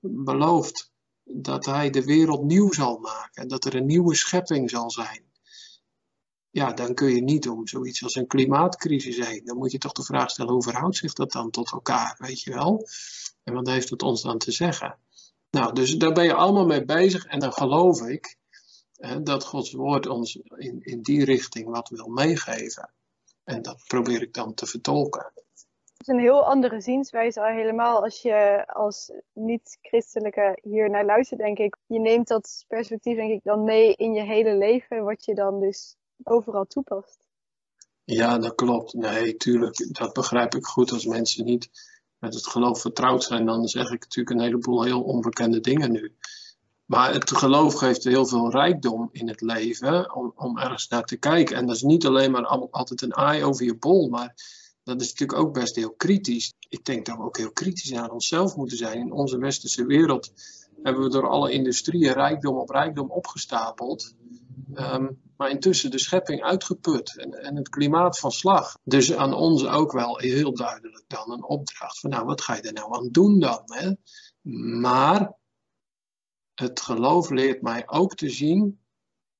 belooft 0.00 0.92
dat 1.24 1.66
hij 1.66 1.90
de 1.90 2.04
wereld 2.04 2.44
nieuw 2.44 2.72
zal 2.72 2.98
maken 2.98 3.42
en 3.42 3.48
dat 3.48 3.64
er 3.64 3.74
een 3.74 3.86
nieuwe 3.86 4.14
schepping 4.14 4.70
zal 4.70 4.90
zijn. 4.90 5.26
Ja, 6.50 6.72
dan 6.72 6.94
kun 6.94 7.14
je 7.14 7.22
niet 7.22 7.48
om 7.48 7.66
zoiets 7.66 8.02
als 8.02 8.14
een 8.14 8.26
klimaatcrisis 8.26 9.26
heen. 9.26 9.44
Dan 9.44 9.56
moet 9.56 9.72
je 9.72 9.78
toch 9.78 9.92
de 9.92 10.02
vraag 10.02 10.30
stellen, 10.30 10.52
hoe 10.52 10.62
verhoudt 10.62 10.96
zich 10.96 11.12
dat 11.12 11.32
dan 11.32 11.50
tot 11.50 11.72
elkaar, 11.72 12.16
weet 12.18 12.40
je 12.40 12.54
wel? 12.54 12.86
En 13.42 13.54
wat 13.54 13.66
heeft 13.66 13.90
het 13.90 14.02
ons 14.02 14.22
dan 14.22 14.38
te 14.38 14.52
zeggen? 14.52 14.98
Nou, 15.50 15.74
dus 15.74 15.96
daar 15.96 16.12
ben 16.12 16.24
je 16.24 16.34
allemaal 16.34 16.66
mee 16.66 16.84
bezig 16.84 17.24
en 17.24 17.38
dan 17.38 17.52
geloof 17.52 18.02
ik 18.02 18.36
hè, 18.92 19.22
dat 19.22 19.44
Gods 19.44 19.72
woord 19.72 20.06
ons 20.06 20.34
in, 20.56 20.80
in 20.82 21.02
die 21.02 21.24
richting 21.24 21.68
wat 21.68 21.88
wil 21.88 22.08
meegeven. 22.08 22.92
En 23.48 23.62
dat 23.62 23.84
probeer 23.86 24.22
ik 24.22 24.34
dan 24.34 24.54
te 24.54 24.66
vertolken. 24.66 25.30
Het 25.34 26.00
is 26.00 26.06
een 26.06 26.18
heel 26.18 26.44
andere 26.44 26.80
zienswijze, 26.80 27.40
al 27.40 27.54
helemaal 27.54 28.02
als 28.02 28.22
je 28.22 28.66
als 28.66 29.12
niet-christelijke 29.32 30.58
hier 30.62 30.90
naar 30.90 31.04
luistert, 31.04 31.40
denk 31.40 31.58
ik. 31.58 31.76
Je 31.86 32.00
neemt 32.00 32.28
dat 32.28 32.64
perspectief, 32.66 33.16
denk 33.16 33.30
ik, 33.30 33.40
dan 33.42 33.64
mee 33.64 33.94
in 33.94 34.12
je 34.12 34.22
hele 34.22 34.54
leven, 34.54 35.04
wat 35.04 35.24
je 35.24 35.34
dan 35.34 35.60
dus 35.60 35.96
overal 36.22 36.64
toepast. 36.64 37.26
Ja, 38.04 38.38
dat 38.38 38.54
klopt. 38.54 38.92
Nee, 38.92 39.36
tuurlijk. 39.36 39.94
Dat 39.98 40.12
begrijp 40.12 40.54
ik 40.54 40.64
goed. 40.64 40.92
Als 40.92 41.06
mensen 41.06 41.44
niet 41.44 41.68
met 42.18 42.34
het 42.34 42.46
geloof 42.46 42.80
vertrouwd 42.80 43.24
zijn, 43.24 43.46
dan 43.46 43.68
zeg 43.68 43.90
ik 43.90 44.00
natuurlijk 44.00 44.36
een 44.36 44.44
heleboel 44.44 44.84
heel 44.84 45.02
onbekende 45.02 45.60
dingen 45.60 45.92
nu. 45.92 46.16
Maar 46.88 47.12
het 47.12 47.36
geloof 47.36 47.74
geeft 47.74 48.04
heel 48.04 48.26
veel 48.26 48.50
rijkdom 48.50 49.08
in 49.12 49.28
het 49.28 49.40
leven 49.40 50.14
om, 50.14 50.32
om 50.36 50.58
ergens 50.58 50.88
naar 50.88 51.04
te 51.04 51.16
kijken. 51.16 51.56
En 51.56 51.66
dat 51.66 51.76
is 51.76 51.82
niet 51.82 52.06
alleen 52.06 52.30
maar 52.30 52.46
altijd 52.46 53.02
een 53.02 53.16
aai 53.16 53.44
over 53.44 53.64
je 53.64 53.76
bol, 53.76 54.08
maar 54.08 54.34
dat 54.84 55.00
is 55.00 55.08
natuurlijk 55.08 55.38
ook 55.38 55.54
best 55.54 55.76
heel 55.76 55.94
kritisch. 55.96 56.52
Ik 56.68 56.84
denk 56.84 57.06
dat 57.06 57.16
we 57.16 57.22
ook 57.22 57.36
heel 57.36 57.52
kritisch 57.52 57.90
naar 57.90 58.10
onszelf 58.10 58.56
moeten 58.56 58.76
zijn. 58.76 58.98
In 58.98 59.12
onze 59.12 59.38
westerse 59.38 59.86
wereld 59.86 60.32
hebben 60.82 61.02
we 61.02 61.08
door 61.08 61.28
alle 61.28 61.52
industrieën 61.52 62.12
rijkdom 62.12 62.56
op 62.56 62.70
rijkdom 62.70 63.10
opgestapeld. 63.10 64.14
Um, 64.74 65.20
maar 65.36 65.50
intussen 65.50 65.90
de 65.90 65.98
schepping 65.98 66.42
uitgeput 66.42 67.16
en, 67.18 67.32
en 67.32 67.56
het 67.56 67.68
klimaat 67.68 68.18
van 68.18 68.30
slag. 68.30 68.78
Dus 68.84 69.14
aan 69.14 69.34
ons 69.34 69.66
ook 69.66 69.92
wel 69.92 70.18
heel 70.18 70.54
duidelijk 70.54 71.04
dan 71.06 71.30
een 71.30 71.44
opdracht 71.44 72.00
van 72.00 72.10
nou, 72.10 72.24
wat 72.24 72.40
ga 72.40 72.54
je 72.54 72.62
er 72.62 72.72
nou 72.72 72.96
aan 72.96 73.08
doen 73.10 73.38
dan? 73.38 73.62
Hè? 73.64 73.92
Maar 74.80 75.37
het 76.58 76.80
geloof 76.80 77.30
leert 77.30 77.62
mij 77.62 77.88
ook 77.88 78.14
te 78.14 78.30
zien 78.30 78.80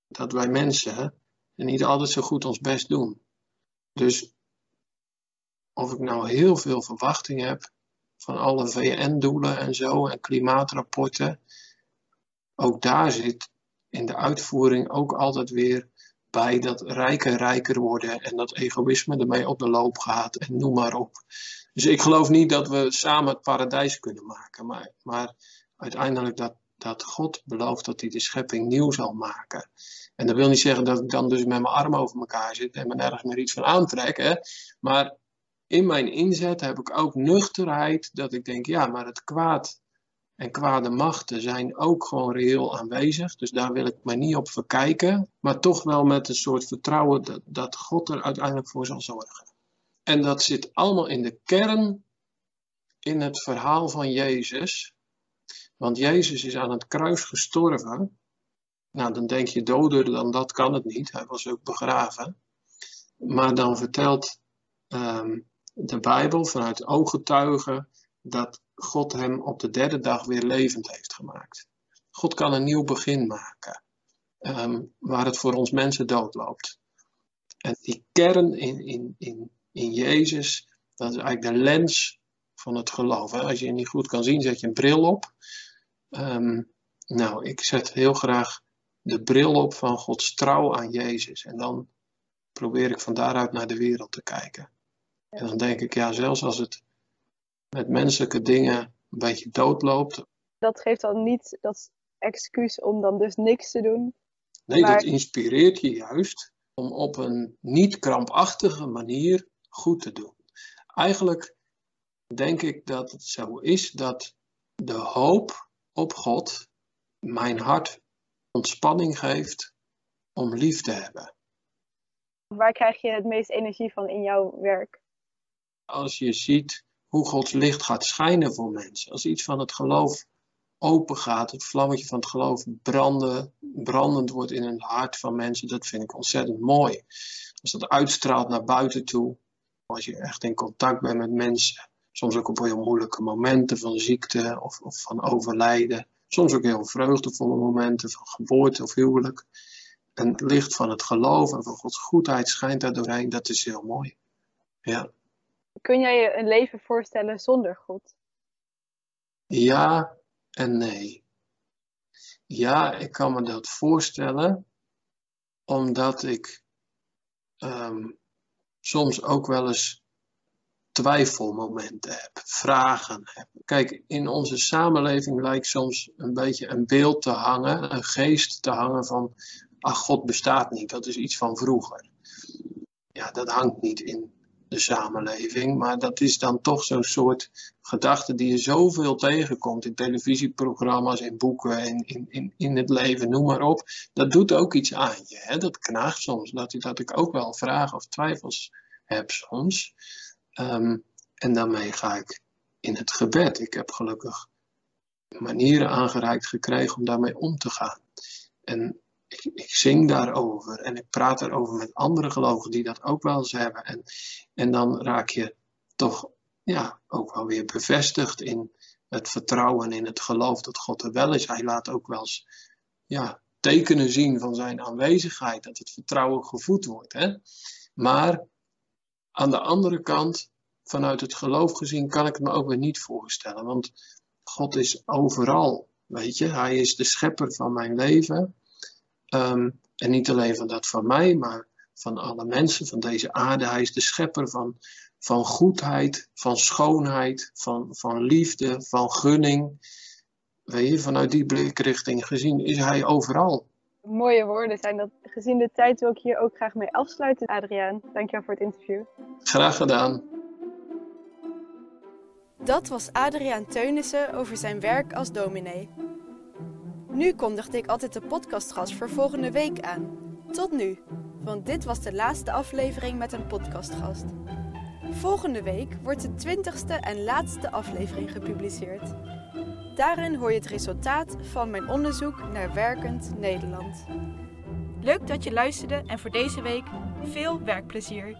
dat 0.08 0.32
wij 0.32 0.48
mensen 0.48 1.14
niet 1.54 1.84
altijd 1.84 2.10
zo 2.10 2.22
goed 2.22 2.44
ons 2.44 2.60
best 2.60 2.88
doen. 2.88 3.22
Dus 3.92 4.34
of 5.72 5.92
ik 5.92 5.98
nou 5.98 6.28
heel 6.28 6.56
veel 6.56 6.82
verwachting 6.82 7.40
heb 7.40 7.70
van 8.16 8.38
alle 8.38 8.68
VN-doelen 8.68 9.58
en 9.58 9.74
zo 9.74 10.06
en 10.06 10.20
klimaatrapporten, 10.20 11.40
ook 12.54 12.82
daar 12.82 13.12
zit 13.12 13.50
in 13.88 14.06
de 14.06 14.16
uitvoering 14.16 14.90
ook 14.90 15.12
altijd 15.12 15.50
weer 15.50 15.88
bij 16.30 16.58
dat 16.58 16.80
rijken 16.80 17.36
rijker 17.36 17.80
worden 17.80 18.20
en 18.20 18.36
dat 18.36 18.56
egoïsme 18.56 19.16
ermee 19.16 19.48
op 19.48 19.58
de 19.58 19.68
loop 19.70 19.98
gaat 19.98 20.36
en 20.36 20.56
noem 20.56 20.74
maar 20.74 20.94
op. 20.94 21.16
Dus 21.72 21.86
ik 21.86 22.00
geloof 22.00 22.28
niet 22.28 22.50
dat 22.50 22.68
we 22.68 22.92
samen 22.92 23.32
het 23.32 23.42
paradijs 23.42 23.98
kunnen 23.98 24.26
maken, 24.26 24.66
maar, 24.66 24.92
maar 25.02 25.34
uiteindelijk 25.76 26.36
dat 26.36 26.56
dat 26.78 27.04
God 27.04 27.42
belooft 27.44 27.84
dat 27.84 28.00
hij 28.00 28.10
de 28.10 28.20
schepping 28.20 28.66
nieuw 28.66 28.90
zal 28.90 29.12
maken. 29.12 29.70
En 30.14 30.26
dat 30.26 30.36
wil 30.36 30.48
niet 30.48 30.58
zeggen 30.58 30.84
dat 30.84 31.00
ik 31.00 31.10
dan 31.10 31.28
dus 31.28 31.38
met 31.38 31.48
mijn 31.48 31.64
armen 31.64 31.98
over 31.98 32.18
elkaar 32.18 32.54
zit 32.54 32.74
en 32.74 32.88
me 32.88 32.94
nergens 32.94 33.22
meer 33.22 33.38
iets 33.38 33.52
van 33.52 33.64
aantrek. 33.64 34.16
Hè? 34.16 34.34
Maar 34.80 35.16
in 35.66 35.86
mijn 35.86 36.12
inzet 36.12 36.60
heb 36.60 36.78
ik 36.78 36.98
ook 36.98 37.14
nuchterheid 37.14 38.10
dat 38.12 38.32
ik 38.32 38.44
denk, 38.44 38.66
ja, 38.66 38.86
maar 38.86 39.06
het 39.06 39.24
kwaad 39.24 39.80
en 40.34 40.50
kwade 40.50 40.90
machten 40.90 41.40
zijn 41.40 41.76
ook 41.76 42.04
gewoon 42.04 42.32
reëel 42.32 42.78
aanwezig. 42.78 43.36
Dus 43.36 43.50
daar 43.50 43.72
wil 43.72 43.86
ik 43.86 43.96
me 44.02 44.14
niet 44.14 44.36
op 44.36 44.48
verkijken. 44.48 45.30
Maar 45.40 45.60
toch 45.60 45.82
wel 45.82 46.04
met 46.04 46.28
een 46.28 46.34
soort 46.34 46.66
vertrouwen 46.66 47.22
dat, 47.22 47.40
dat 47.44 47.76
God 47.76 48.08
er 48.08 48.22
uiteindelijk 48.22 48.68
voor 48.68 48.86
zal 48.86 49.00
zorgen. 49.00 49.46
En 50.02 50.22
dat 50.22 50.42
zit 50.42 50.74
allemaal 50.74 51.06
in 51.06 51.22
de 51.22 51.38
kern 51.44 52.04
in 52.98 53.20
het 53.20 53.42
verhaal 53.42 53.88
van 53.88 54.10
Jezus. 54.10 54.94
Want 55.78 55.96
Jezus 55.96 56.44
is 56.44 56.56
aan 56.56 56.70
het 56.70 56.86
kruis 56.86 57.24
gestorven. 57.24 58.18
Nou, 58.90 59.12
dan 59.12 59.26
denk 59.26 59.48
je 59.48 59.62
doder 59.62 60.04
dan 60.04 60.30
dat 60.30 60.52
kan 60.52 60.72
het 60.74 60.84
niet. 60.84 61.12
Hij 61.12 61.26
was 61.26 61.48
ook 61.48 61.62
begraven. 61.62 62.36
Maar 63.16 63.54
dan 63.54 63.76
vertelt 63.76 64.40
um, 64.88 65.48
de 65.72 66.00
Bijbel 66.00 66.44
vanuit 66.44 66.86
ooggetuigen 66.86 67.88
dat 68.20 68.60
God 68.74 69.12
hem 69.12 69.40
op 69.42 69.60
de 69.60 69.70
derde 69.70 69.98
dag 69.98 70.24
weer 70.24 70.42
levend 70.42 70.90
heeft 70.90 71.14
gemaakt. 71.14 71.68
God 72.10 72.34
kan 72.34 72.52
een 72.52 72.64
nieuw 72.64 72.84
begin 72.84 73.26
maken. 73.26 73.82
Um, 74.40 74.94
waar 74.98 75.24
het 75.24 75.38
voor 75.38 75.52
ons 75.52 75.70
mensen 75.70 76.06
doodloopt. 76.06 76.78
En 77.58 77.76
die 77.80 78.04
kern 78.12 78.52
in, 78.58 78.86
in, 78.86 79.14
in, 79.18 79.50
in 79.72 79.92
Jezus, 79.92 80.68
dat 80.94 81.10
is 81.10 81.16
eigenlijk 81.16 81.54
de 81.54 81.62
lens 81.62 82.18
van 82.54 82.74
het 82.74 82.90
geloof. 82.90 83.32
Als 83.32 83.58
je 83.58 83.72
niet 83.72 83.88
goed 83.88 84.06
kan 84.06 84.24
zien, 84.24 84.40
zet 84.40 84.60
je 84.60 84.66
een 84.66 84.72
bril 84.72 85.02
op. 85.02 85.32
Um, 86.10 86.72
nou, 87.06 87.44
ik 87.44 87.64
zet 87.64 87.92
heel 87.92 88.12
graag 88.12 88.60
de 89.02 89.22
bril 89.22 89.52
op 89.52 89.74
van 89.74 89.98
Gods 89.98 90.34
trouw 90.34 90.74
aan 90.74 90.90
Jezus. 90.90 91.44
En 91.44 91.56
dan 91.56 91.88
probeer 92.52 92.90
ik 92.90 93.00
van 93.00 93.14
daaruit 93.14 93.52
naar 93.52 93.66
de 93.66 93.76
wereld 93.76 94.12
te 94.12 94.22
kijken. 94.22 94.70
En 95.28 95.46
dan 95.46 95.56
denk 95.56 95.80
ik, 95.80 95.94
ja, 95.94 96.12
zelfs 96.12 96.42
als 96.42 96.58
het 96.58 96.82
met 97.68 97.88
menselijke 97.88 98.42
dingen 98.42 98.78
een 99.10 99.18
beetje 99.18 99.50
doodloopt. 99.50 100.22
Dat 100.58 100.80
geeft 100.80 101.00
dan 101.00 101.22
niet 101.22 101.58
dat 101.60 101.90
excuus 102.18 102.80
om 102.80 103.00
dan 103.00 103.18
dus 103.18 103.34
niks 103.34 103.70
te 103.70 103.82
doen. 103.82 104.14
Nee, 104.64 104.80
maar... 104.80 104.92
dat 104.92 105.02
inspireert 105.02 105.80
je 105.80 105.90
juist 105.90 106.52
om 106.74 106.92
op 106.92 107.16
een 107.16 107.56
niet 107.60 107.98
krampachtige 107.98 108.86
manier 108.86 109.48
goed 109.68 110.00
te 110.00 110.12
doen. 110.12 110.34
Eigenlijk 110.86 111.56
denk 112.34 112.62
ik 112.62 112.86
dat 112.86 113.10
het 113.10 113.22
zo 113.22 113.58
is 113.58 113.90
dat 113.90 114.34
de 114.74 114.92
hoop 114.92 115.67
op 115.98 116.14
God 116.14 116.68
mijn 117.18 117.58
hart 117.60 118.00
ontspanning 118.50 119.18
geeft 119.18 119.72
om 120.32 120.54
lief 120.54 120.80
te 120.80 120.92
hebben. 120.92 121.34
Waar 122.46 122.72
krijg 122.72 123.00
je 123.00 123.10
het 123.10 123.24
meest 123.24 123.50
energie 123.50 123.92
van 123.92 124.08
in 124.08 124.22
jouw 124.22 124.60
werk? 124.60 125.00
Als 125.84 126.18
je 126.18 126.32
ziet 126.32 126.84
hoe 127.08 127.26
Gods 127.26 127.52
licht 127.52 127.82
gaat 127.82 128.04
schijnen 128.04 128.54
voor 128.54 128.70
mensen, 128.70 129.12
als 129.12 129.24
iets 129.24 129.44
van 129.44 129.58
het 129.58 129.72
geloof 129.72 130.24
open 130.78 131.16
gaat, 131.16 131.50
het 131.50 131.64
vlammetje 131.64 132.06
van 132.06 132.18
het 132.18 132.28
geloof 132.28 132.64
branden, 132.82 133.54
brandend 133.60 134.30
wordt 134.30 134.50
in 134.50 134.62
het 134.62 134.80
hart 134.80 135.18
van 135.18 135.36
mensen, 135.36 135.68
dat 135.68 135.86
vind 135.86 136.02
ik 136.02 136.14
ontzettend 136.14 136.60
mooi. 136.60 137.02
Als 137.62 137.70
dat 137.70 137.88
uitstraalt 137.88 138.48
naar 138.48 138.64
buiten 138.64 139.04
toe, 139.04 139.38
als 139.86 140.04
je 140.04 140.16
echt 140.16 140.44
in 140.44 140.54
contact 140.54 141.00
bent 141.00 141.18
met 141.18 141.30
mensen, 141.30 141.88
soms 142.18 142.36
ook 142.36 142.48
op 142.48 142.58
heel 142.58 142.82
moeilijke 142.82 143.22
momenten 143.22 143.78
van 143.78 143.98
ziekte 143.98 144.58
of, 144.60 144.80
of 144.80 145.00
van 145.02 145.22
overlijden, 145.22 146.06
soms 146.28 146.54
ook 146.54 146.62
heel 146.62 146.84
vreugdevolle 146.84 147.56
momenten 147.56 148.10
van 148.10 148.26
geboorte 148.26 148.82
of 148.82 148.94
huwelijk. 148.94 149.44
En 150.14 150.28
het 150.28 150.40
licht 150.40 150.74
van 150.74 150.90
het 150.90 151.02
geloof 151.02 151.52
en 151.52 151.62
van 151.62 151.76
Gods 151.76 151.98
goedheid 151.98 152.48
schijnt 152.48 152.80
daar 152.80 152.92
doorheen, 152.92 153.28
dat 153.28 153.48
is 153.48 153.64
heel 153.64 153.82
mooi. 153.82 154.16
Ja. 154.80 155.10
Kun 155.80 156.00
jij 156.00 156.20
je 156.20 156.36
een 156.36 156.48
leven 156.48 156.80
voorstellen 156.80 157.38
zonder 157.38 157.76
God? 157.76 158.14
Ja 159.46 160.16
en 160.50 160.76
nee. 160.76 161.24
Ja, 162.46 162.94
ik 162.94 163.12
kan 163.12 163.32
me 163.32 163.42
dat 163.42 163.68
voorstellen, 163.68 164.66
omdat 165.64 166.22
ik 166.22 166.62
um, 167.58 168.18
soms 168.80 169.22
ook 169.22 169.46
wel 169.46 169.66
eens 169.66 170.02
twijfelmomenten 171.02 172.10
heb, 172.10 172.40
vragen 172.44 173.20
heb. 173.24 173.46
Kijk, 173.64 174.02
in 174.06 174.28
onze 174.28 174.56
samenleving 174.56 175.40
lijkt 175.40 175.66
soms 175.66 176.10
een 176.16 176.34
beetje 176.34 176.68
een 176.68 176.86
beeld 176.86 177.22
te 177.22 177.30
hangen, 177.30 177.94
een 177.94 178.04
geest 178.04 178.62
te 178.62 178.70
hangen 178.70 179.04
van, 179.04 179.34
ach, 179.80 179.98
God 179.98 180.24
bestaat 180.24 180.70
niet, 180.70 180.90
dat 180.90 181.06
is 181.06 181.16
iets 181.16 181.36
van 181.36 181.56
vroeger. 181.56 182.06
Ja, 183.12 183.30
dat 183.30 183.48
hangt 183.48 183.80
niet 183.80 184.00
in 184.00 184.32
de 184.68 184.78
samenleving, 184.78 185.78
maar 185.78 185.98
dat 185.98 186.20
is 186.20 186.38
dan 186.38 186.60
toch 186.60 186.84
zo'n 186.84 187.02
soort 187.02 187.50
gedachte 187.80 188.34
die 188.34 188.48
je 188.48 188.58
zoveel 188.58 189.14
tegenkomt 189.14 189.84
in 189.84 189.94
televisieprogramma's, 189.94 191.20
in 191.20 191.36
boeken, 191.36 191.84
in, 191.86 192.02
in, 192.06 192.26
in, 192.28 192.54
in 192.56 192.76
het 192.76 192.88
leven, 192.88 193.30
noem 193.30 193.44
maar 193.44 193.62
op. 193.62 193.82
Dat 194.12 194.30
doet 194.30 194.52
ook 194.52 194.74
iets 194.74 194.94
aan 194.94 195.22
je, 195.26 195.38
hè? 195.40 195.58
dat 195.58 195.78
knaagt 195.78 196.20
soms, 196.20 196.50
dat, 196.50 196.74
dat 196.78 196.98
ik 196.98 197.18
ook 197.18 197.32
wel 197.32 197.54
vragen 197.54 197.96
of 197.96 198.06
twijfels 198.06 198.70
heb 199.04 199.30
soms. 199.30 199.94
Ehm, 200.58 200.96
en 201.34 201.52
daarmee 201.52 201.92
ga 201.92 202.16
ik 202.16 202.40
in 202.80 202.96
het 202.96 203.10
gebed. 203.10 203.60
Ik 203.60 203.74
heb 203.74 203.90
gelukkig 203.90 204.46
manieren 205.38 205.88
aangereikt 205.88 206.46
gekregen 206.46 206.96
om 206.96 207.04
daarmee 207.04 207.38
om 207.38 207.56
te 207.56 207.70
gaan. 207.70 208.00
En 208.64 209.00
ik, 209.28 209.50
ik, 209.54 209.70
zing 209.70 210.08
daarover 210.08 210.78
en 210.78 210.96
ik 210.96 211.10
praat 211.10 211.38
daarover 211.38 211.74
met 211.74 211.94
andere 211.94 212.30
gelovigen 212.30 212.70
die 212.70 212.82
dat 212.82 213.02
ook 213.02 213.22
wel 213.22 213.38
eens 213.38 213.52
hebben. 213.52 213.84
En, 213.84 214.02
en 214.54 214.70
dan 214.70 215.02
raak 215.02 215.28
je 215.28 215.54
toch 215.96 216.30
ja, 216.62 217.00
ook 217.08 217.34
wel 217.34 217.46
weer 217.46 217.64
bevestigd 217.64 218.40
in 218.40 218.72
het 219.08 219.28
vertrouwen 219.28 219.92
in 219.92 220.06
het 220.06 220.20
geloof 220.20 220.60
dat 220.60 220.78
God 220.78 221.02
er 221.02 221.12
wel 221.12 221.34
is. 221.34 221.46
Hij 221.46 221.62
laat 221.62 221.88
ook 221.88 222.06
wel 222.06 222.20
eens 222.20 222.46
ja, 223.06 223.40
tekenen 223.60 224.10
zien 224.10 224.38
van 224.38 224.54
zijn 224.54 224.80
aanwezigheid, 224.80 225.62
dat 225.62 225.78
het 225.78 225.90
vertrouwen 225.90 226.44
gevoed 226.44 226.84
wordt. 226.84 227.12
Hè? 227.12 227.34
Maar 227.94 228.46
aan 229.38 229.50
de 229.50 229.60
andere 229.60 230.02
kant, 230.02 230.50
vanuit 230.84 231.20
het 231.20 231.34
geloof 231.34 231.72
gezien, 231.72 232.08
kan 232.08 232.26
ik 232.26 232.34
het 232.34 232.44
me 232.44 232.50
ook 232.50 232.68
weer 232.68 232.78
niet 232.78 232.98
voorstellen. 232.98 233.64
Want 233.64 233.92
God 234.42 234.76
is 234.76 235.02
overal, 235.04 235.88
weet 236.06 236.38
je. 236.38 236.46
Hij 236.46 236.76
is 236.76 236.96
de 236.96 237.04
schepper 237.04 237.54
van 237.54 237.72
mijn 237.72 237.94
leven. 237.94 238.54
Ehm, 239.24 239.70
en 239.96 240.10
niet 240.10 240.30
alleen 240.30 240.56
van 240.56 240.66
dat 240.66 240.86
van 240.86 241.06
mij, 241.06 241.34
maar 241.34 241.66
van 241.94 242.18
alle 242.18 242.44
mensen 242.44 242.86
van 242.86 243.00
deze 243.00 243.32
aarde. 243.32 243.66
Hij 243.66 243.80
is 243.80 243.92
de 243.92 244.00
schepper 244.00 244.48
van, 244.48 244.76
van 245.18 245.44
goedheid, 245.44 246.28
van 246.34 246.56
schoonheid, 246.56 247.50
van, 247.54 247.88
van 247.90 248.22
liefde, 248.22 248.82
van 248.82 249.12
gunning. 249.12 249.86
Weet 250.64 250.88
je, 250.88 250.98
vanuit 250.98 251.30
die 251.30 251.46
blikrichting 251.46 252.26
gezien 252.26 252.58
is 252.58 252.76
hij 252.76 253.04
overal 253.04 253.67
mooie 254.08 254.44
woorden 254.44 254.78
zijn 254.78 254.96
dat. 254.96 255.08
Gezien 255.22 255.58
de 255.58 255.70
tijd 255.74 256.00
wil 256.00 256.10
ik 256.10 256.18
hier 256.18 256.38
ook 256.38 256.56
graag 256.56 256.74
mee 256.74 256.94
afsluiten, 256.94 257.46
Adriaan. 257.46 258.00
Dankjewel 258.12 258.42
voor 258.42 258.54
het 258.54 258.62
interview. 258.62 259.02
Graag 259.38 259.76
gedaan. 259.76 260.22
Dat 262.64 262.88
was 262.88 263.12
Adriaan 263.12 263.66
Teunissen 263.66 264.34
over 264.34 264.56
zijn 264.56 264.80
werk 264.80 265.12
als 265.12 265.32
dominee. 265.32 265.88
Nu 267.10 267.32
kondigde 267.32 267.78
ik 267.78 267.86
altijd 267.86 268.12
de 268.12 268.20
podcastgast 268.20 268.94
voor 268.94 269.08
volgende 269.08 269.50
week 269.50 269.80
aan. 269.80 270.18
Tot 270.50 270.72
nu, 270.72 270.98
want 271.42 271.66
dit 271.66 271.84
was 271.84 272.02
de 272.02 272.12
laatste 272.12 272.52
aflevering 272.52 273.18
met 273.18 273.32
een 273.32 273.46
podcastgast. 273.46 274.24
Volgende 275.10 275.62
week 275.62 275.96
wordt 276.02 276.22
de 276.22 276.34
twintigste 276.34 276.94
en 276.94 277.24
laatste 277.24 277.70
aflevering 277.70 278.32
gepubliceerd. 278.32 279.14
Daarin 279.98 280.34
hoor 280.34 280.50
je 280.50 280.58
het 280.58 280.66
resultaat 280.66 281.36
van 281.40 281.70
mijn 281.70 281.88
onderzoek 281.88 282.48
naar 282.52 282.74
werkend 282.74 283.38
Nederland. 283.38 284.04
Leuk 285.00 285.26
dat 285.26 285.44
je 285.44 285.52
luisterde 285.52 286.02
en 286.06 286.18
voor 286.18 286.30
deze 286.30 286.62
week 286.62 286.84
veel 287.22 287.62
werkplezier. 287.62 288.36